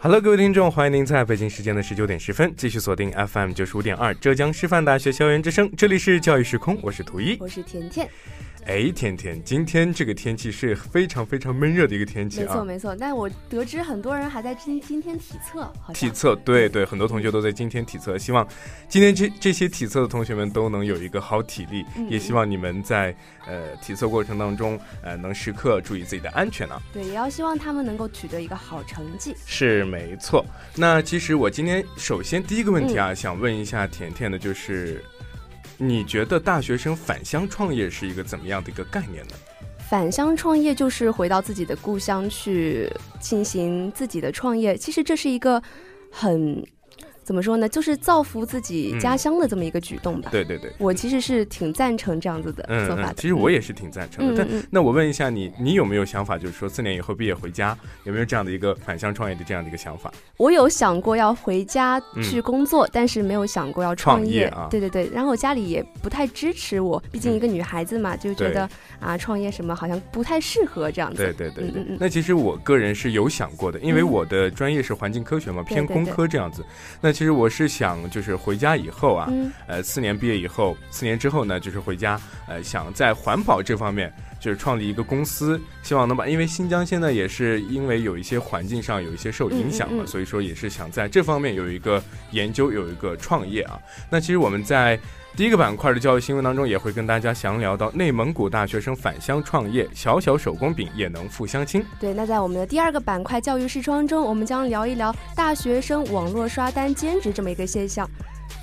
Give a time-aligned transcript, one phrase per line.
[0.00, 8.08] Hello，各位听众，欢迎您在北京时间的十九点十分继续锁定 FM 九十五点二浙江师范大学校园之声，这里是教育时空，我是图一，我是甜甜。
[8.66, 12.46] 哎，甜甜，今天这个天气是非常非常闷热的一个天气啊！
[12.46, 18.46] 没错没错，但我得知很多人还在今今天体测，体测对对，很多同学都在今天体测，希望
[18.88, 23.14] 今天这这些体测的同学们都能有一个好体力，也希望你们在
[23.46, 26.80] 呃体测过程当中呃能时刻注意自己的安全呢。
[26.90, 29.36] 对，也要希望他们能够取得一个好成绩。
[29.44, 30.44] 是没错。
[30.74, 35.04] 那其实我今天首先第一个问题啊，想问一下甜甜的，就是。
[35.76, 39.34] 你觉得大学生返乡创业是一个怎么样的一个概念呢？
[39.88, 45.62] 返乡创业就是回到自己的故乡去进行自己的创业，其实这是一个
[46.10, 46.64] 很。
[47.24, 47.68] 怎么说呢？
[47.68, 50.28] 就是造福自己家乡的这么一个举动吧。
[50.30, 53.14] 对对对，我其实是挺赞成这样子的做法的。
[53.14, 54.44] 其实我也是挺赞成的。
[54.44, 60.12] 但那我问一下你，你有没有想法，就是说四年以后毕业回家，有没有这样的一个返乡创业的这样的一个想法？
[60.36, 64.68] 我有想过要回家去工作，但是没有想过要创业啊。
[64.70, 68.68] 对对对，然后我家里也不太支持我，毕竟一个女孩子嘛，就觉得
[69.00, 71.16] 啊，创业什么好像不太适合这样子。
[71.16, 71.96] 对对对对。
[71.98, 76.64] 那其实我个人是有想过的，因为我的专业是环境科学嘛，偏工科这样子。
[77.00, 77.94] 那其实我是想。
[78.10, 79.28] 就是回家以后啊，
[79.66, 84.12] 呃，四年毕业以后，四年之后呢，就是回家，呃，想在环保这方面，
[84.44, 93.80] 就是创立一个公司，希望能把，因为新疆现在也是因为有一些环境上有一些受影响嘛，所以说也是想在这方面有一个研究，有一个创业啊。
[94.10, 95.00] 那其实我们在
[95.34, 101.82] 第一个板块的教育新闻当中，也会跟大家详聊到内蒙古大学生返乡创业，小小手工饼也能赴乡亲。
[101.98, 108.06] 对，那在我们的第二个板块教育视窗中，我们将聊一聊大学生网络刷单兼职这么一个现象。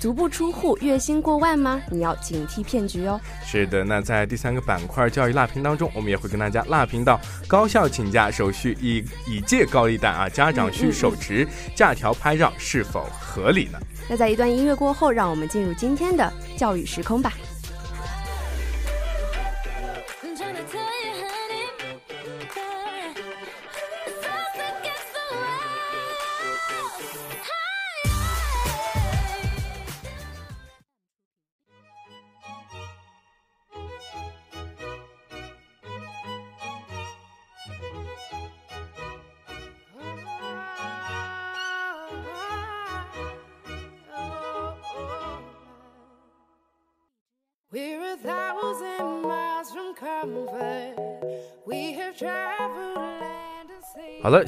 [0.00, 1.80] 足不出户，月薪过万吗？
[1.90, 3.20] 你要警惕骗局哦。
[3.44, 13.78] 是的，那在第三个板块教育辣评当中，我们也会跟大家辣评到高校请假手续以以借高利贷啊，家长需手持假条拍照是否合理呢？
[14.08, 17.32] 那在一段音乐过后，让我们进入今天的教育时空吧。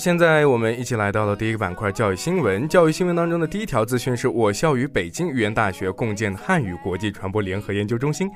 [0.04, 2.68] 现在我们一起来到了第一个板块教育新闻。
[2.68, 8.30] 教育新闻当中的第一条资讯是我校与北京语言大学共建汉语国际传播联合研究中心。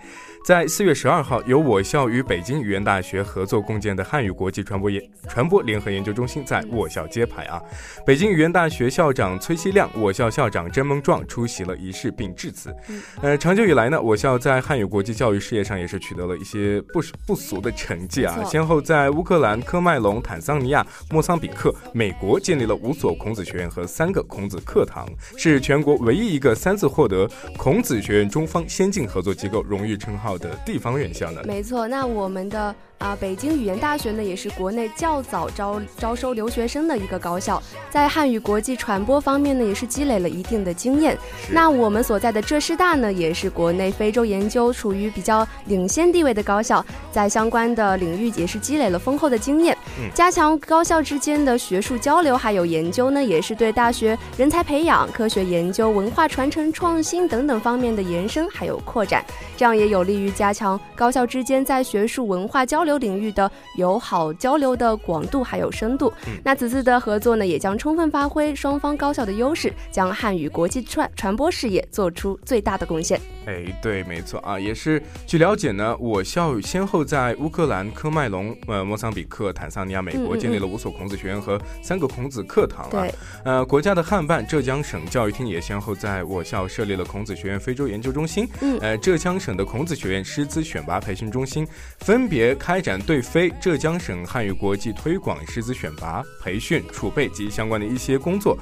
[0.47, 7.61] 在四月十二号，由我校与北京语言大学合作共建的汉语国际传播研传播联合研究中心在我校揭牌啊！
[8.07, 12.75] 北京语言大学校长崔希亮、我校校长甄梦壮出席了仪式并致辞。
[13.21, 21.58] 呃，长久以来呢，我校在汉语国际教育事业上也是取得了一些不不俗的成绩啊，先后在乌克兰、科麦隆、坦桑尼亚、莫桑比克、
[21.93, 31.43] 美国建立了五所孔子学院和三个孔子课堂，是全国唯一一个三次获得孔子学院中方先进合作机构荣誉称号的地方院校呢。
[31.45, 32.75] 没错，那我们的。
[32.99, 41.17] 啊，北京语言大学呢，也是国内较早招招收留学生的一个高校，在汉语国际传播方面呢，也是积累了一定的经验。
[41.49, 49.79] 那我们所在的浙师大呢，也是国内非洲研究处于比较领先地位的高校，在相关的领域也是积累了丰厚的经验。
[50.13, 59.25] 加强高校之间的学术交流还有研究呢，也是对大学人才培养、科学研究、文化传承、创新等等方面的延伸还有扩展，
[59.57, 62.88] 这样也有利于加强高校之间在学术文化交流。
[62.89, 66.11] 流领域的友好交流的广度还有深度。
[66.43, 73.21] 那此次的合作呢，也将充分发挥双方高校的优势，将汉语国际传传播事业做出最大的贡献。
[73.45, 83.07] 哎，对，没错啊，也是据了解呢，我校先后在乌克兰、科麦隆、呃、莫桑比克、坦桑尼亚、美国建立了五所孔子学院和三个孔子课堂啊。
[83.45, 91.67] 呃，国家的汉办浙江省教育厅也先后在我校设立了孔子学院非洲研究中心，嗯呃，浙江省的孔子学院师资选拔培训中心
[92.01, 98.57] 分别开开展对非浙江省汉语国际推广师资选拔培训储备及相关的一些工作。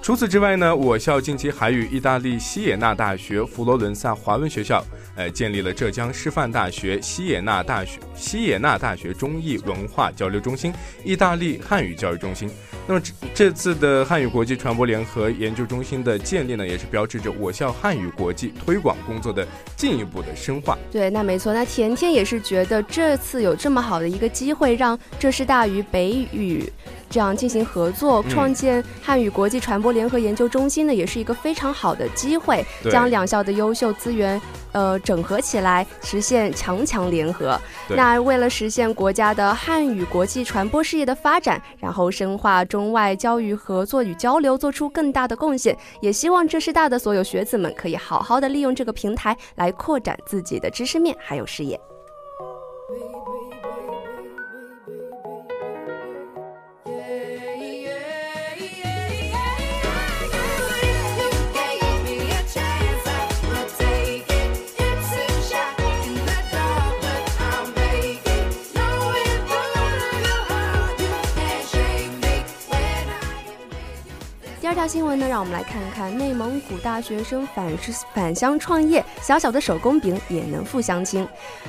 [0.00, 4.80] 除此之外呢，我校近期还与意大利西耶纳大学、佛罗伦萨华文学校，
[5.16, 10.72] 呃，建立了浙江师范大学西耶纳大学西耶纳大学中意文化交流中心、
[11.02, 12.48] 意大利汉语教育中心。
[12.88, 19.46] 那么这这次的汉语国际传播联合研究中心的建立呢，也是标志着我校汉语国际推广工作的
[19.76, 20.78] 进一步的深化。
[20.90, 21.52] 对，那没错。
[21.52, 26.72] 那甜甜也是觉得这次有这么好的一个机会，让浙师大与北语。
[27.08, 34.40] 这样进行合作，创建汉语国际传播联合研究中心呢，也是一个非常好的机会，将两校的优秀资源，
[34.76, 37.58] 呃，整合起来，实现强强联合。
[37.88, 51.80] 那为了实现国家的汉语国际传播事业的发展，然后深化中外教育合作与交流，做出更大的贡献，也希望浙师大的所有学子们可以好好的利用这个平台来扩展自己的知识面还有视野。
[74.76, 77.66] 条新闻呢，让我们来看看内蒙古大学生返
[78.12, 81.26] 返乡创业，小小的手工饼也能富乡亲。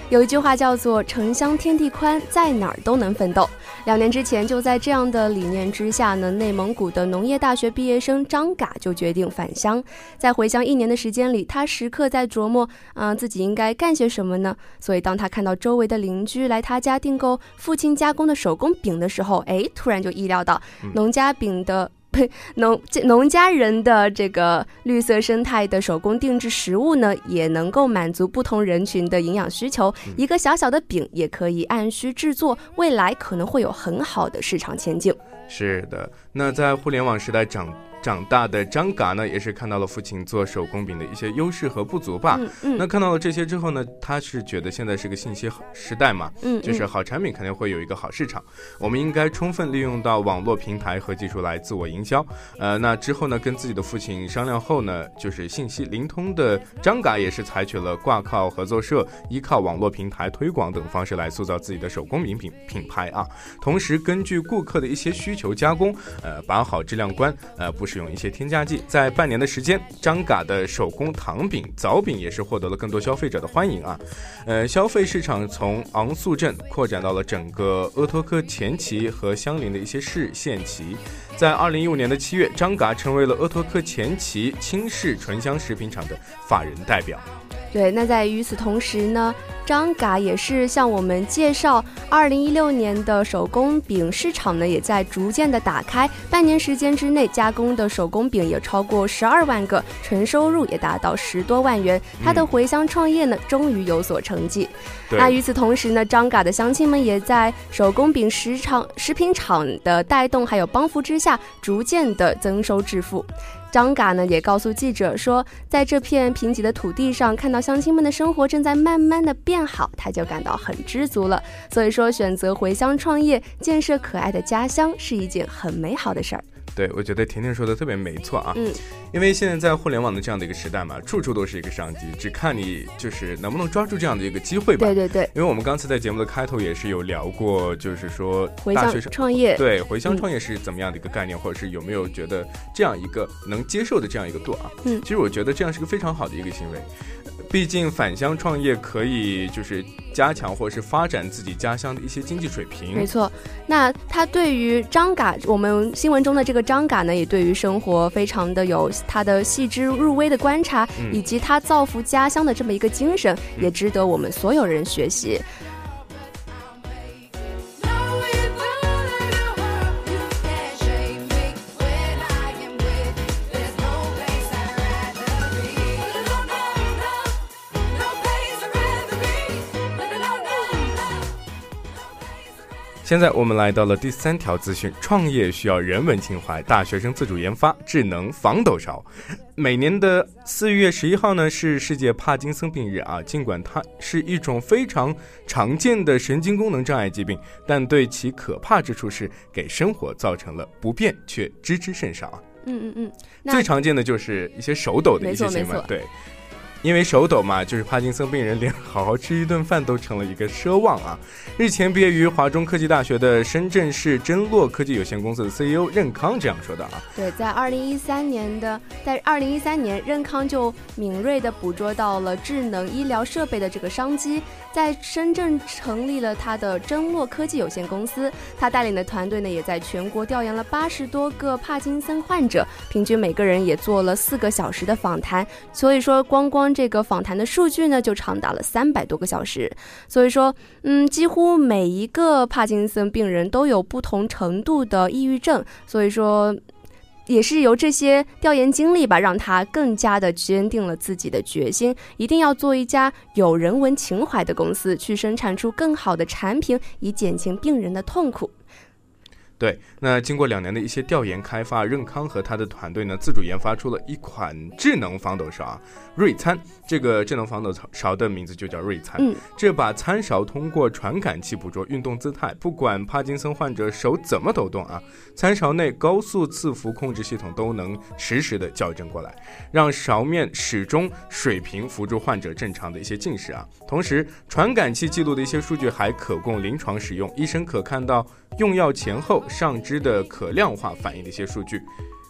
[0.09, 3.49] 有一句话叫做“城乡天地宽，在哪儿都能奋斗”。
[3.85, 9.81] 两年之前，就在这样的理念之下呢，内蒙古的农业大学毕业生张嘎就决定返乡。
[10.17, 14.53] 在回乡一年的时间里，他时刻在琢磨，嗯，自己应该干些什么呢？
[14.81, 20.61] 所以，当他看到周围的邻居来他家订购父亲加工的手工饼的时候，哎，突然就意料到
[20.93, 21.89] 农家饼的。
[22.55, 29.93] 农农家人的这个绿色生态的手工定制食物呢，也能够满足不同人群的营养需求。
[30.15, 35.13] 一个小小的饼也可以按需制作，未来可能会有很好的市场前景。
[35.47, 37.73] 是的，那在互联网时代长。
[38.07, 42.39] 长大的张嘎呢，也是看到了父亲做手工饼的一些优势和不足吧。
[42.61, 48.41] 那看到了这些之后呢，他是觉得现在是个信息时代嘛，嗯，就是好产品肯定会有一个好市场，
[48.79, 52.25] 我们应该充分利用到网络平台和技术来自我营销。
[52.57, 63.27] 呃，那之后呢，跟自己的父亲商量后呢，就是信息灵通的张嘎也是采取了挂靠合作社、依靠网络平台推广等方式来塑造自己的手工饼品品牌啊。
[63.61, 65.93] 同时，根据顾客的一些需求加工，
[66.23, 67.96] 呃，把好质量关，呃，不是。
[67.97, 73.99] 用一些添加剂，在半年的时间，张嘎的手工糖饼、枣饼也是获得了更多消费者的欢迎啊。
[74.45, 80.95] 呃，消费市场从昂素镇扩展到了整个鄂托克前旗和相邻的一些市县旗。
[81.35, 86.17] 在二零一五年的七月，张嘎成为了鄂托克前旗青市醇香食品厂的
[86.47, 87.19] 法人代表。
[87.71, 89.35] 对，那在与此同时呢，
[89.65, 96.09] 张嘎也是向我们介绍，二零一六年的手工饼市场呢，也在逐渐的打开。
[96.29, 102.01] 半年时间之内，加工的手工饼也超过十二万个，纯收入也达到十多万元。
[102.23, 104.67] 他的回乡创业呢，终于有所成绩。
[105.11, 113.23] 那与此同时呢，张嘎的乡亲们也在手工饼食厂、食品厂的带动还有帮扶之下，逐渐的增收致富。
[113.71, 121.41] 张嘎呢也告诉记者说，在这片贫瘠的土地上，看到乡亲们的生活正在慢慢的变好，他就感到很知足了。
[121.71, 126.43] 所以说，选择回乡创业，建设可爱的家乡，是一件很美好的事儿。
[126.75, 128.53] 对，我觉得甜甜说的特别没错啊。
[128.55, 128.71] 嗯，
[129.13, 134.85] 因为现在在互联网的这样的一个时代嘛，处处都是一个商机，只看你就是能不能抓住这样的一个机会吧。
[134.85, 135.29] 对对对。
[135.33, 142.45] 因为我们刚才在节目的开头也是有聊过，就是说大学生创业，对回乡创业是怎么样的一个概念，或者是有没有觉得
[142.75, 144.69] 这样一个能接受的这样一个度啊？
[144.83, 146.79] 嗯，其实我觉得这样是个非常好的一个行为。
[147.49, 152.93] 毕竟返乡创业可以就是加强或者是发展自己家乡的一些经济水平。
[152.93, 153.31] 没错，
[153.65, 165.39] 那他对于张嘎，我们新闻中的这个张嘎呢，也对于生活非常的有他的细致入微的观察，以及他造福家乡的这么一个精神，也值得我们所有人学习。
[183.07, 189.01] 现在我们来到了第三条资讯：创业需要人文情怀，大学生自主研发智能防抖勺。
[189.55, 193.21] 每年的四月十一号呢是世界帕金森病日啊。
[193.21, 195.15] 尽管它是一种非常
[195.47, 202.43] 常见的神经功能障碍疾病，但对其可怕之处是给生活造成了不便，却知之甚少啊。
[202.65, 203.11] 嗯嗯嗯，
[203.53, 206.03] 最常见的就是一些手抖的一些行为，对。
[206.81, 211.17] 因为手抖嘛，就是帕金森病人连好好吃一顿饭都成了一个奢望啊。
[211.57, 216.91] 日前毕业于华中科技大学的深圳市真洛科技有限公司的 CEO 任康这样说的啊。
[217.15, 224.41] 对，在二零一三年的，在二零一三年，任康就敏锐地捕捉到了智能医疗设备的这个商机，
[224.71, 228.31] 在深圳成立了他的真洛科技有限公司。
[228.59, 235.45] 他带领的团队呢，也在全国调研了八十多个帕金森患者，平均每个人也做了四个小时的访谈。
[235.73, 239.71] 所以说，光光这个访谈的数据呢，就长达了三百多个小时。
[240.07, 245.63] 所以说，嗯，几乎每一个帕金森病人都有不同程度的抑郁症。
[245.85, 246.55] 所以说，
[247.27, 258.49] 也是由这些调研经历吧，让他更加的坚定了自己的决心，一定要做一家有人文情怀的公司，去生产出更好的产品，以减轻病人的痛苦。
[259.59, 265.81] 对，那经过两年的一些调研开发，任康和他的团队呢，自主研发出了一款智能防抖勺啊，
[266.15, 266.57] 瑞餐。
[266.87, 269.15] 这个智能防抖勺的名字就叫瑞餐。
[269.19, 275.01] 嗯，这把餐勺通过传感器捕捉运动姿态，不管帕金森患者手怎么抖动啊，
[275.35, 279.35] 餐勺内高速伺服控制系统都能实时的校正过来，
[279.71, 283.67] 让勺面始终水平，辅助患者正常的一些进食啊。
[283.87, 288.23] 同时，传感器记录的一些数据还可供临床使用，医生可看到
[288.59, 289.43] 用药前后。
[289.47, 291.81] 上肢的可量化反应的一些数据。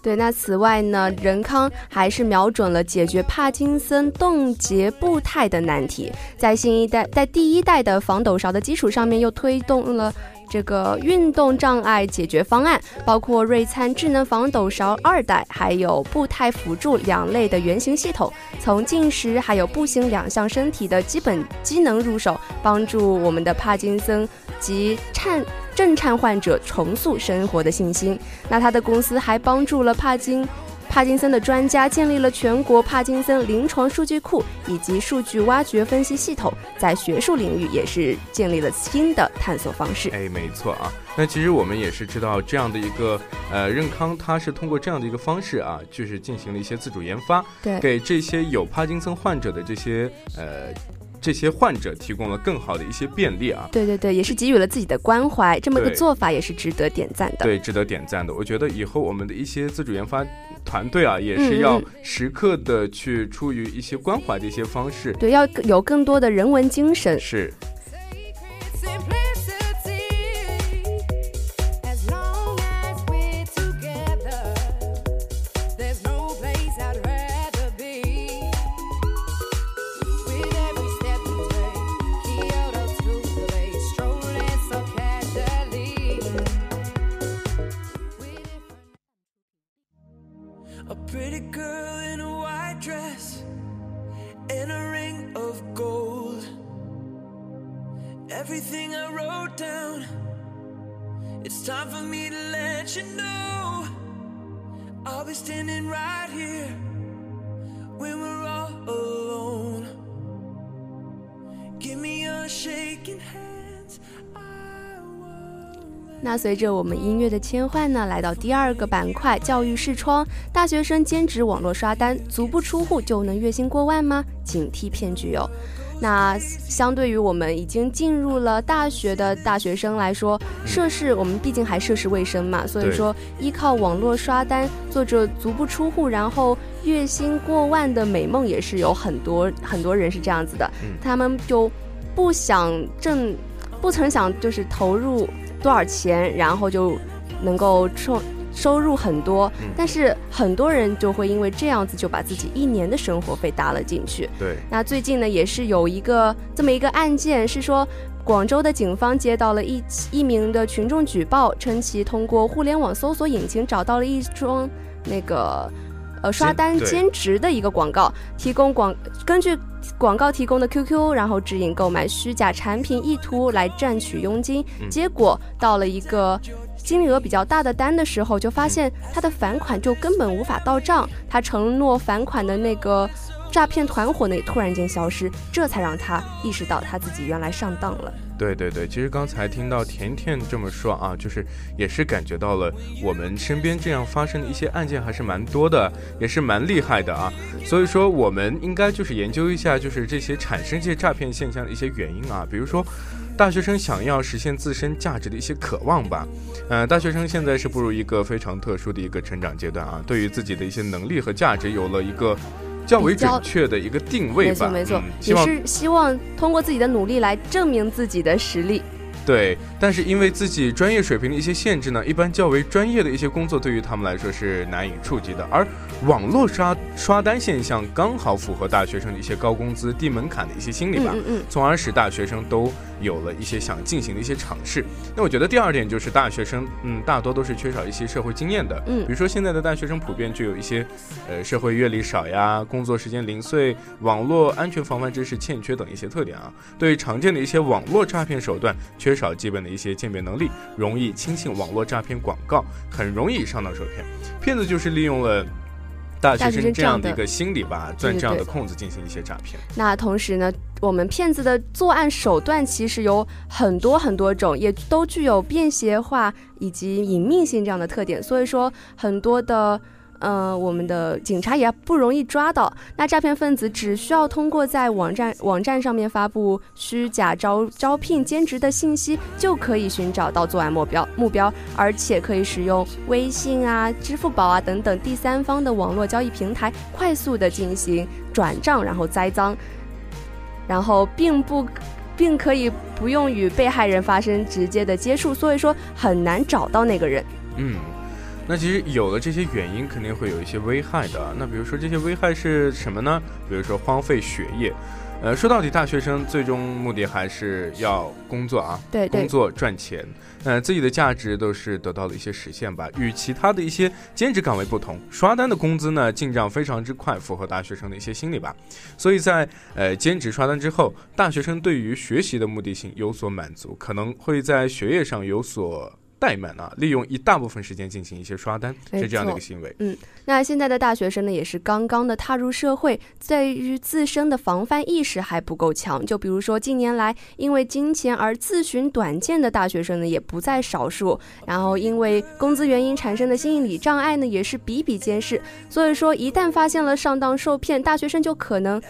[0.02, 10.14] 对，那此外呢，仁康还是瞄准了解决帕金森冻结步态的难题，在新一代，在第一代的防抖勺的基础上面，又推动了
[10.50, 18.32] 这个运动障碍解决方案，包括瑞餐智能防抖勺二代，还有步态辅助两类的原型系统，
[18.62, 25.44] 从进食还有步行两项身体的基本机能入手，帮助我们的帕金森及颤。
[25.76, 28.20] 震颤患者重塑生活的信心。
[28.50, 30.44] 那他的公司还帮助了帕金
[30.90, 40.10] 帕金森的专家建立了全国帕金森临床数据库以及数据挖掘分析系统，在学术领域也是建立了新的探索方式。
[40.10, 40.92] 哎，没错啊。
[41.16, 43.22] 那其实我们也是知道这样的一个
[43.52, 50.74] 呃，任康他是通过这样的一个方式啊，就是进行了一些自主研发，对，给这些有帕金森患者的这些呃。
[51.20, 53.68] 这些患者提供了更好的一些便利啊！
[53.72, 57.46] 对对对，也是给予了自己的关怀，这么个做法也是值得点赞的。
[57.46, 58.34] 对，值得点赞的。
[58.34, 60.26] 我觉得以后我们的一些自主研发
[60.64, 67.20] 团队啊，也是要时刻的去出于一些关怀的一些方式，对，要有更多的人文精神。
[67.20, 67.52] 是。
[116.38, 120.24] 那随着我们音乐的切换呢，来到第二个板块——教育视窗。
[120.54, 124.24] 大学生兼职网络刷单，足不出户就能月薪过万吗？
[124.44, 125.50] 警惕骗局哟！
[126.00, 140.70] 那相对于我们已经进入了大学的大学生来说，涉世我们毕竟还涉世未深嘛，所以说依靠网络刷单做着足不出户，然后月薪过万的美梦也是有很多很多人是这样子的，
[141.02, 141.68] 他们就
[142.14, 143.36] 不想挣，
[143.82, 145.28] 不曾想就是投入
[145.62, 146.98] 多少钱，然后就
[147.42, 148.22] 能够创。
[148.54, 154.28] 收入很多，但是很多人就会因为这样子就把自己一年的生活费搭了进去。
[154.40, 157.88] 对，那最近呢也是有一个这么一个案件，是说
[158.24, 164.68] 广州的警方接到了一一名的群众举报，称其通过互联网搜索引擎找到了一桩
[165.04, 165.72] 那个
[166.24, 168.92] 呃刷单兼职的一个广告，提供广
[169.24, 169.56] 根据
[169.98, 176.40] 广告提供的 QQ，然后指引购买虚假产品，意图来赚取佣金，结果到了一个。
[176.78, 183.10] 金额比较大的单的时候，就发现他的返款就根本无法到账，他承诺返款的那个
[183.52, 188.14] 诈骗团伙呢也，突然间消失，这才让他意识到他自己原来上当了。
[188.38, 191.46] 对对对，其实刚才听到甜甜这么说啊，就是
[191.78, 192.72] 也是感觉到了
[193.04, 197.34] 我们身边这样发生的一些案件还是蛮多的，也是蛮厉害的啊。
[197.66, 202.86] 所以说，我们应该就是研究一下，就是这些产生这些诈骗现象的一些原因啊，比如说。
[203.38, 206.28] 大学生想要实现自身价值的一些渴望吧，
[206.70, 212.36] 呃，大学生现在是步入一个非常特殊的一个成长阶段啊，对于自己的一些能力和价值有了一个
[212.88, 218.82] 较为准确的一个定位吧，没错没错，也是希望通过自己的努力来证明自己的实力。
[219.28, 225.46] 对，但是因为自己专业水平的一些限制呢，一般较为专业的一些工作对于他们来说是难以触及的。
[225.52, 225.68] 而
[226.06, 231.14] 网络刷刷单现象刚好符合大学生的一些高工资、低门槛的一些心理吧，
[231.50, 234.86] 从而使大学生都有了一些想进行的一些尝试。
[235.14, 240.88] 那我觉得第二点就是大学生，嗯，大多都是缺少一些社会经验的，嗯，比如说现在的大学生普遍具有一些，
[241.28, 249.17] 呃，社会阅历少呀，工作时间零碎，网络安全防范知识欠缺等一些特点啊，对常见的一些网络诈骗手段缺。
[249.18, 254.06] 少基本的一些鉴别能力，容易轻信网络诈骗广告，很容易上当受骗。
[254.40, 255.44] 骗子就是利用了
[256.22, 259.60] 大学生这样的一个心理吧，钻这样的空子进行一些诈骗。
[259.76, 268.22] 那同时呢，我们骗子的作案手段其实有很多很多种，也都具有便携化以及隐秘性这样的特点。
[268.22, 269.82] 所以说，很多的。
[270.20, 272.72] 呃，我们的警察也不容易抓到。
[272.96, 289.56] 那诈骗分子只需要通过在网站网站上面发布虚假招招聘兼职的信息，就可以寻找到作案目标目标，而且可以使用微信啊、支付宝啊等等第三方的网络交易平台，快速的进行转账，然后栽赃，
[290.68, 291.66] 然后并不，
[292.16, 297.24] 并可以不用与被害人发生直接的接触，所以说很难找到那个人。
[297.58, 297.76] 嗯。
[298.48, 301.36] 那其实有了这些原因，肯定会有一些危害的。
[301.38, 303.22] 那比如说这些危害是什么呢？
[303.50, 304.74] 比如说荒废学业。
[305.20, 310.08] 呃，说到底，大学生最终目的还是要工作啊，对，工作赚钱。
[310.44, 312.88] 呃，自己的价值都是得到了一些实现吧。
[313.00, 318.56] 与其他的一些兼职岗位不同，刷单的工资呢进账非常之快，符合大学生的一些心理吧。
[318.96, 325.92] 所以在呃兼职刷单之后，大学生对于学习的目的性有所满足，可能会在学业上有所。
[326.20, 329.76] 怠慢啊，利用一大部分时间进行一些刷单，是这样的一个行为。
[329.80, 329.96] 嗯，
[330.26, 336.06] 那现在的大学生呢，也是刚刚的踏入社会，在于自身的防范意识还不够强。
[336.06, 341.20] 就比如说近年来，因为金钱而自寻短见的大学生呢，也不在少数。
[341.46, 345.42] 然后因为工资原因产生的心理障碍呢，也是比比皆是。
[345.70, 348.82] 所以说，一旦发现了上当受骗，大学生就可能。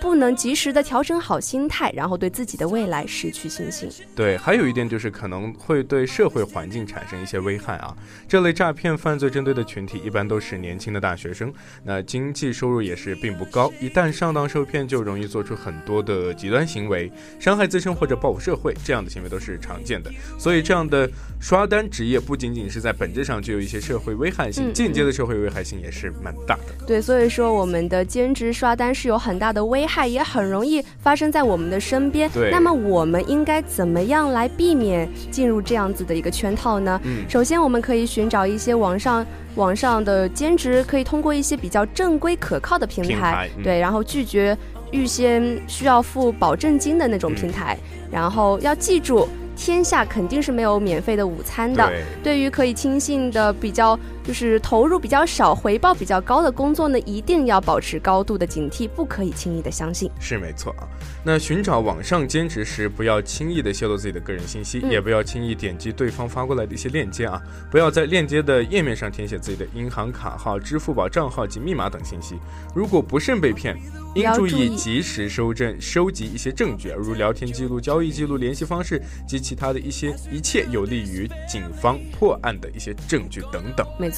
[0.00, 3.88] 不能及时的调整好心态，然后对自己的未来失去信心。
[4.14, 7.96] 对，还有一点就是可能会对社会环境产生一些危害啊。
[8.28, 20.10] 这类诈骗犯罪针对的群体一般都是年轻的大学生，那经济收入也是并不高，一旦上当受骗，就容易做出很多的极端行为，伤害自身或者报复社会，这样的行为都是常见的。
[20.38, 26.86] 所以，这样的刷单职业不仅仅是在本质上具有一些社会危害性，间接的社会危害性也是蛮大的。
[26.86, 29.87] 对，所以说我们的兼职刷单是有很大的危。
[29.88, 32.28] 害也很容易发生在我们的身边。
[32.30, 37.00] 对，那么我们应该怎么样来避免进入这样子的一个圈套呢？
[37.04, 44.56] 嗯，首先我们可以寻找一些网上网上的兼职，可以通过一些比较正规可靠的平台，对，然后拒绝
[44.90, 47.76] 预先需要付保证金的那种平台。
[48.10, 51.90] 然后要记住，天下肯定是没有免费的午餐的。
[52.22, 53.98] 对于可以轻信的比较。
[54.28, 60.10] 就是投入比较少、回报比较高的工作呢，一定要保持高度的警惕，不可以轻易的相信。
[60.20, 60.86] 是没错啊。
[61.24, 67.40] 那寻找网上兼职时，不要轻易的泄露自己的个人信息，也不要轻易点击对方发过来的一些链接啊。
[67.70, 72.38] 不要在链接的页面上填写自己的银行卡号、支付宝账号及密码等信息。
[72.74, 73.80] 如果不慎被骗，
[74.14, 83.86] 应注意及时收证、收集一些证据，如聊天记录、交易记录、联系方式及其他的一些一切有利于警方破案的一些证据等等。
[83.98, 84.17] 没错。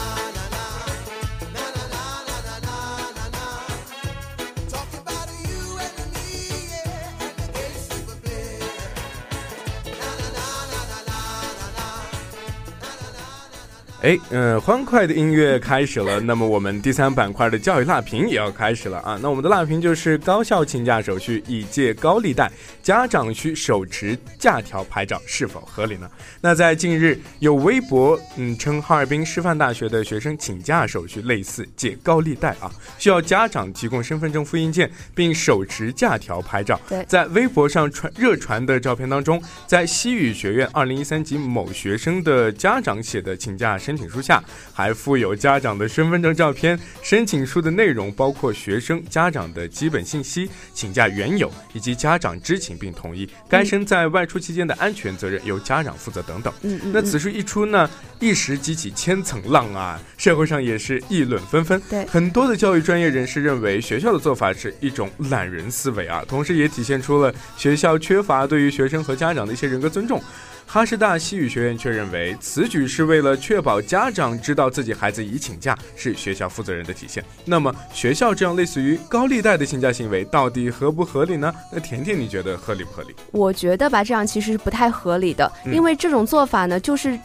[14.01, 16.19] 哎，嗯，欢快的音乐开始了。
[16.19, 19.19] 那么我们第三板块的教育辣评也要开始了啊。
[19.21, 26.09] 那我们的辣评就是高校请假手续已借高利贷，家长需手持假条拍照是否合理呢？
[26.41, 36.79] 那在近日有微博嗯称哈尔滨师范大学的学生请假手续类似借高利贷啊，需要家长提供身份证复印件并手持假条拍照。
[36.89, 43.90] 对，在微博上传热传的照片当中，在西语学院二零一三级某学生的家长写的请假申。
[43.91, 44.41] 申请书下
[44.73, 56.53] 还附有家长的身份证照片，申请书的内容包括学生家长的基本信息、请假缘由以及家长知情并同意，该生在外出期间的安全责任由家长负责等等。
[56.61, 56.91] 嗯嗯。
[56.93, 57.89] 那此书一出呢，
[58.21, 61.81] 一时激起千层浪啊，社会上也是议论纷纷。
[61.89, 70.23] 对，很多的教育专业人士认为学校的做法是一种懒人思维啊，同时也体现出了学校缺乏对于学生和家长的一些人格尊重。
[70.73, 77.21] 哈师大西语学院却认为，此举是为了确保家长知道自己孩子已请假，是学校负责人的体现。
[77.43, 81.53] 那么，学校这样类似于高利贷的请假行为，到底合不合理呢？
[81.73, 83.13] 那甜甜，你觉得合理不合理？
[83.31, 87.19] 我觉得吧，这样其实是不太合理的，因为这种做法呢，就是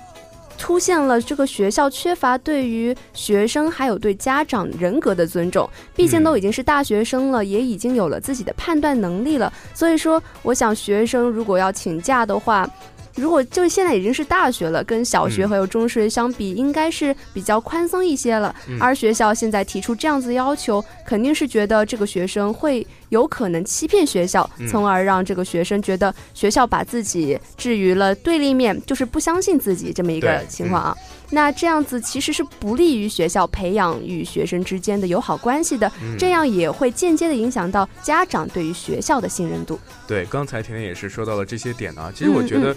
[0.59, 5.71] 出现了这个学校缺乏对于学生还有对家长人格的尊重。
[5.95, 9.53] 毕竟都已经是大学生了，也已经有了自己的判断能力了。
[9.73, 12.69] 所以说，我想学生如果要请假的话，
[13.17, 18.55] 如果就现在已经是大学了，跟小学还有中学相比，应该是比较宽松一些了。
[18.79, 30.97] 而学校现在提出这样子要求，肯定是觉得这个学生会有可能欺骗学校，从而让这个学生觉得学校把自己置于了对立面，就是不相信自己这么一个情况啊。
[31.31, 39.81] 那这样子其实是不利于学校培养与学生之间的友好关系的，这样也会间接的影响到家长对于学校的信任度。
[40.07, 42.13] 对，刚才甜甜也是说到了这些点啊。
[42.15, 42.77] 其实我觉得。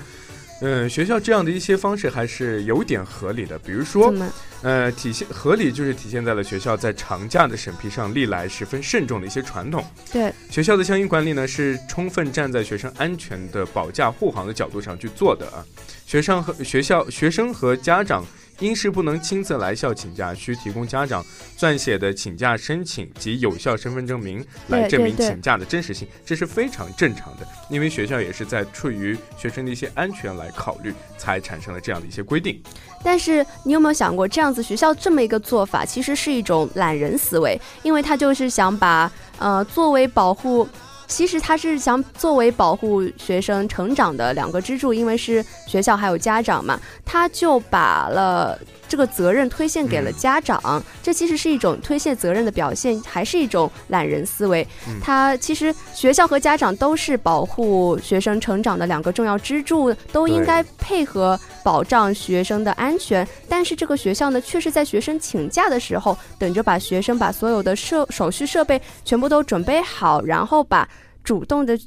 [0.62, 3.58] 嗯，学校这样的一些方式还是有点合理的。
[3.60, 4.14] 比如说，
[4.62, 9.86] 呃，体现合理就是体现在了学校在长假的审批上历来十分慎重的一些传统。
[10.12, 15.64] 对，学校的相应管理呢是充分站在学生安全的保驾护航的角度上去做的啊。
[16.06, 18.26] 学生和学校、学生和家长。
[18.60, 21.26] 因是不能亲自来校请假，需提供家长
[21.58, 27.48] 撰写的请假申请及有效身份证明来证明请假的真实性，这是非常正常的。
[27.70, 32.62] 因为学校也是在出于学生的一些安全来考虑，才产生了这样的一些规定。
[33.04, 40.68] 但是你有没有想过，这样子学校这么一个做法，其实是一种懒人思维，因为他就是想把呃作为保护。
[41.10, 50.82] 其实他是想作为保护学生成长的两个支柱，因为是学校还有家长嘛，他就把了这个责任推卸给了家长。
[51.02, 54.66] 这其实是一种推卸责任的表现，还是一种懒人思维。
[55.02, 63.28] 他其实学校和家长都是保护学生成长的两个重要支柱，都应该配合保障学生的安全。
[63.50, 70.88] 但是这个学校呢，却是在学生请假的时候，等着把学生把所有的设手续设备全部都准备好，然后把。
[71.24, 71.78] 主动的、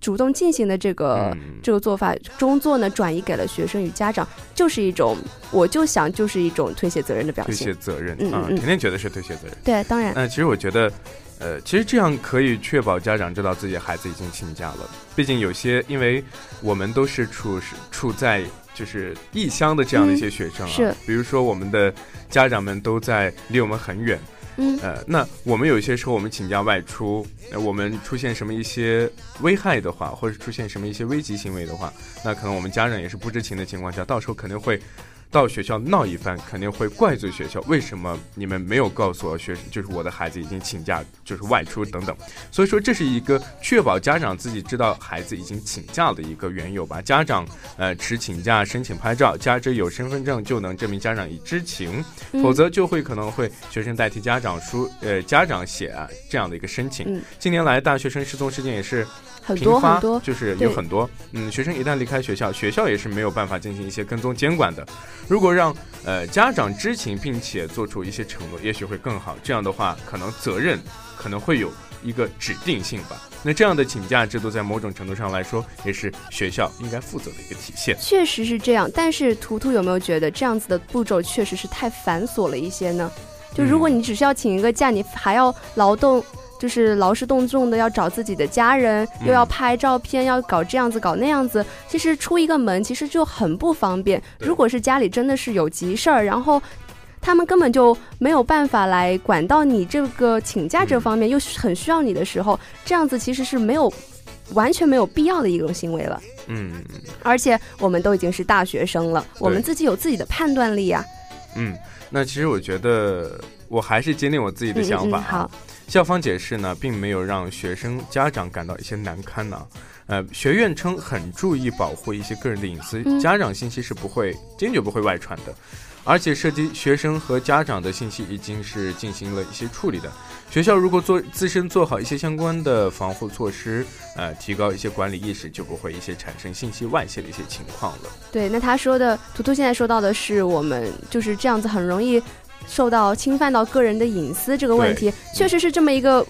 [0.00, 5.16] 主动进行的这个这个做法，中作呢转移给了学生与家长，就是一种，
[5.50, 7.54] 我就想就是一种推卸责任的表现。
[7.56, 9.56] 推卸责任，嗯嗯，肯定觉得是推卸责任。
[9.64, 10.12] 对，当然。
[10.14, 10.92] 那其实我觉得，
[11.38, 14.88] 呃，其实这样可以确保家长知道自己孩子已经请假了。
[15.14, 16.22] 毕竟有些，因为
[16.62, 18.42] 我们都是处是处在
[18.74, 21.92] 就是异乡的这样的一些学生啊，是，比如说我们的
[22.30, 24.18] 家长们都在离我们很远。
[24.56, 27.26] 嗯，呃，那我们有些时候我们请假外出，
[27.62, 31.92] 我们出现什么一些危害的话，或者出现什么一些危急行为的话，
[32.24, 34.80] 那可能我们家人也是不知情的情况下，到时候肯定会。
[35.36, 37.60] 到学校闹一番，肯定会怪罪学校。
[37.68, 39.62] 为什么你们没有告诉我学生？
[39.70, 42.16] 就是我的孩子已经请假，就是外出等等。
[42.50, 47.02] 所以说，这是一个确保家长自己知道孩子已经请假的一个缘由吧。
[47.02, 47.46] 家长
[47.76, 52.02] 呃持请假申请拍照，加之有身份证就能证明家长已知情，
[52.42, 57.22] 否则就会可能会学生代替家长书呃家长写啊这样的一个申请。
[57.38, 59.06] 近年来大学生失踪事件也是。
[59.46, 64.84] 很多很多，就是有很多，嗯，学生一旦离开学校，学校也是没有办法进行一些跟踪监管的。
[65.28, 69.36] 如果让呃家长知情并且做出一些承诺，也许会更好。
[69.42, 70.78] 这样的话，可能责任
[71.16, 71.70] 可能会有
[72.02, 73.20] 一个指定性吧。
[73.42, 77.96] 那这样的请假制度，在某种程度上来说，也是学校应该负责的一个体现。
[78.00, 83.10] 确实是这样，但是图图有没有觉得这样子的步骤确实是太繁琐了一些呢？
[83.54, 86.24] 就如果你只是要请一个假，你还要劳动。
[86.58, 94.22] 就是劳师动众的要找自己的家人，又要拍照片，要搞这样子搞那样子，其实出一个门其实就很不方便。
[94.38, 96.60] 如果是家里真的是有急事儿，然后
[97.20, 103.92] 他们根本就没有办法来管到你这个请假这方面，又很需要你的时候，这样子其实是没有
[104.52, 106.20] 完全没有必要的一种行为了。
[106.46, 106.72] 嗯，
[107.22, 111.04] 而且我们都已经是大学生了，我们自己有自己的判断力啊。
[111.56, 111.76] 嗯，
[112.10, 115.20] 那其实我觉得我还是坚定我自己的想法。
[115.20, 115.50] 好，
[115.88, 119.66] 校方解释呢，并没有让学生家长感到一些难堪呢。
[120.06, 125.54] 呃，学院称很注意保护一些个人的隐私，家长信息是不会坚决不会外传的。
[126.06, 130.10] 而且涉及学生和家长的信息已经是进行了一些处理的。
[130.48, 133.84] 学校如果做自身做好一些相关的防护措施，
[134.16, 138.08] 呃，提高一些管理意识，就不会一些产生信息外泄的一些情况了。
[138.30, 142.22] 对，那他说的，图图现在说到的是我们就是这样子，很容易
[142.68, 146.24] 受到侵犯到个人的隐私这个问题，确实是这么一个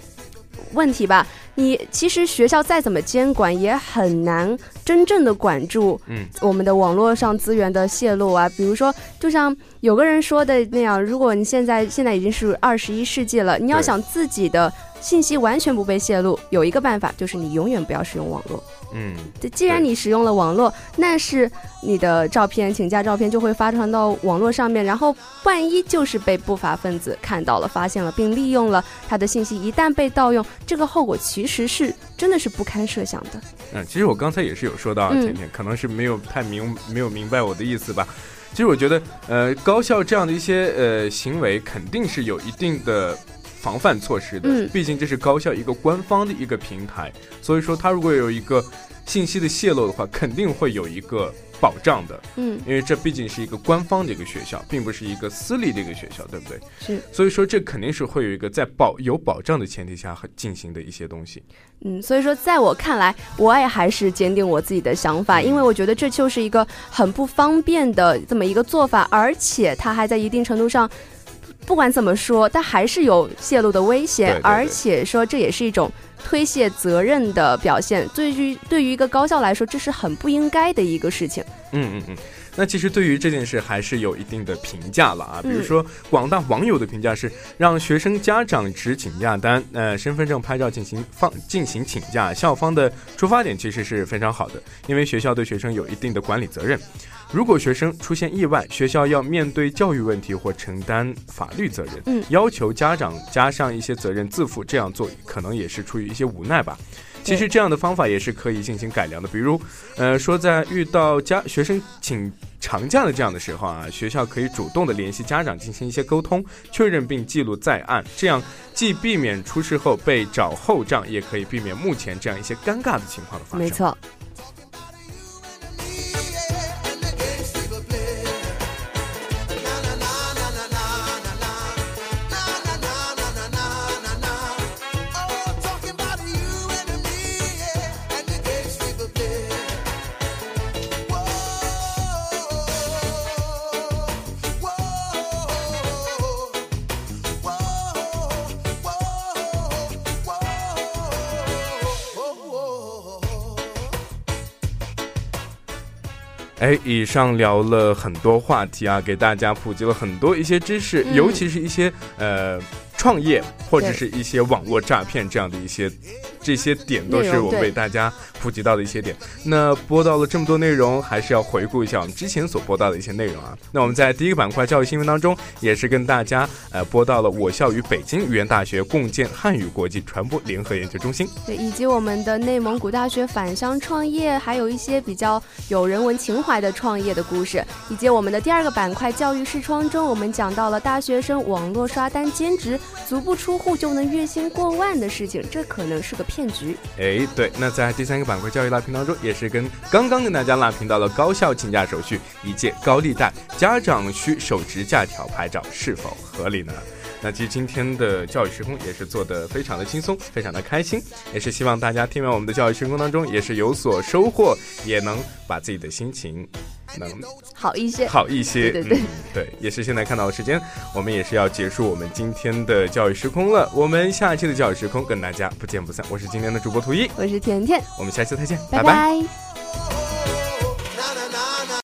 [0.72, 1.26] 问题吧。
[1.56, 8.48] 你其实学校再怎么监管，也很难真正的管住，嗯，我们的网络上资源的泄露啊。
[8.50, 18.62] 比如说，就像有个人说的那样，如果你现在现在已经是二十一世纪了，你要想自己的信息完全不被泄露，有一个办法就是你永远不要使用网络。
[18.94, 19.14] 嗯，
[19.52, 21.50] 既然你使用了网络，那是
[21.82, 33.40] 你的照片、请假照片就会发传到网络上面，然后万一就是被不法分子看到了、发现了，并利用了他的信息，一旦被盗用，这个后果其实是真的是不堪设想的。
[33.74, 38.08] 嗯，其实我刚才也是有说到，甜甜可能是没有太明没有明白我的意思吧。
[38.50, 43.16] 其实我觉得，呃，高校这样的一些呃行为肯定是有一定的。
[43.58, 48.64] 防范措施的，毕竟这是高校一个官方的一个平台，所以说他如果有一个
[49.06, 52.20] 信息的泄露的话，肯定会有一个保障的。
[52.36, 56.60] 嗯，因为这毕竟是一个官方的一个学校，并不是一个私立的一个学校，对不对？
[56.80, 57.00] 是。
[57.12, 61.42] 所以说这肯定是会有一个在保有保障的前提下进行的一些东西。
[61.80, 70.88] 嗯，所以说在我看来，我也还是坚定我自己的想法，因为我觉得这就是一个很不方便的这么一个做法，而且它还在一定程度上。
[71.66, 75.90] 不管怎么说，它还是有泄露的危险，而且说这也是一种
[76.24, 78.08] 推卸责任的表现。
[78.14, 81.44] 对于对于一个高校来说，这是很不应该的一个事情。
[81.72, 82.16] 嗯嗯嗯。
[82.56, 96.80] 那其实对于这件事还是有一定的评价了啊，比如说广大网友的评价是，让学生家长持请假单、呃身份证拍照进行放进行请假，校方的出发点其实是非常好的，因为学校对学生有一定的管理责任。
[97.32, 106.78] 如果学生出现意外，学校要面对教育问题或承担法律责任，嗯，要求家长加上一些责任自负，这样做可能也是出于一些无奈吧。
[107.26, 109.60] 其实这样的方法也是可以进行改良的，比如，
[109.96, 118.40] 呃，说在遇到家学生请长假的这样的时候啊，学校可以主动的联系家长进行一些沟通，确认并记录在案，这样
[118.72, 123.58] 既避免出事后被找后账，也可以避免目前这样一些尴尬的情况的发生。
[123.58, 123.96] 没错。
[156.66, 162.60] 哎，以上聊了很多话题啊，给大家普及了很多一些知识，尤其是一些呃
[162.96, 165.88] 创业或者是一些网络诈骗这样的一些。
[166.42, 169.14] 这些点都是我为大家普及到的一些点。
[169.44, 173.56] 那播到了这么多内容，还是要回顾一下我们之前所播到的一些内容啊。
[173.72, 196.26] 那我们在第一个板块教育新闻当中，也是跟大家呃播到了我校与北京语言大学共建汉语国际传播联合研究中心，对，以及我们的内蒙古大学返乡创业，还有一些比较有人文情怀的创业的故事，以及我们的第二个板块教育视窗中，我们讲到了大学生网络刷单兼职，足不出户就能月薪过万的事情，这可能是个。
[196.26, 206.72] 骗局，哎，对，那在第三个板块教育拉评当中，也是跟刚刚跟大家拉评到了高校请假手续，以借高利贷，家长需手持假条拍照是否合理呢？
[207.26, 211.02] 那其实今天的教育时空也是做的非常的轻松，非常的开心，
[211.34, 216.46] 也是希望大家听完我们的教育时空当中，也是有所收获，也能把自己的心情。
[216.96, 217.10] 能
[217.52, 219.00] 好一些，好一些，对对
[219.34, 220.60] 对，也是现在看到的时间，
[220.94, 223.68] 我们也是要结束我们今天的教育时空了。
[223.74, 226.06] 我们下一期的教育时空跟大家不见不散。
[226.08, 230.05] 我是今天的主播图一，我是甜甜，我们下期再见，拜拜。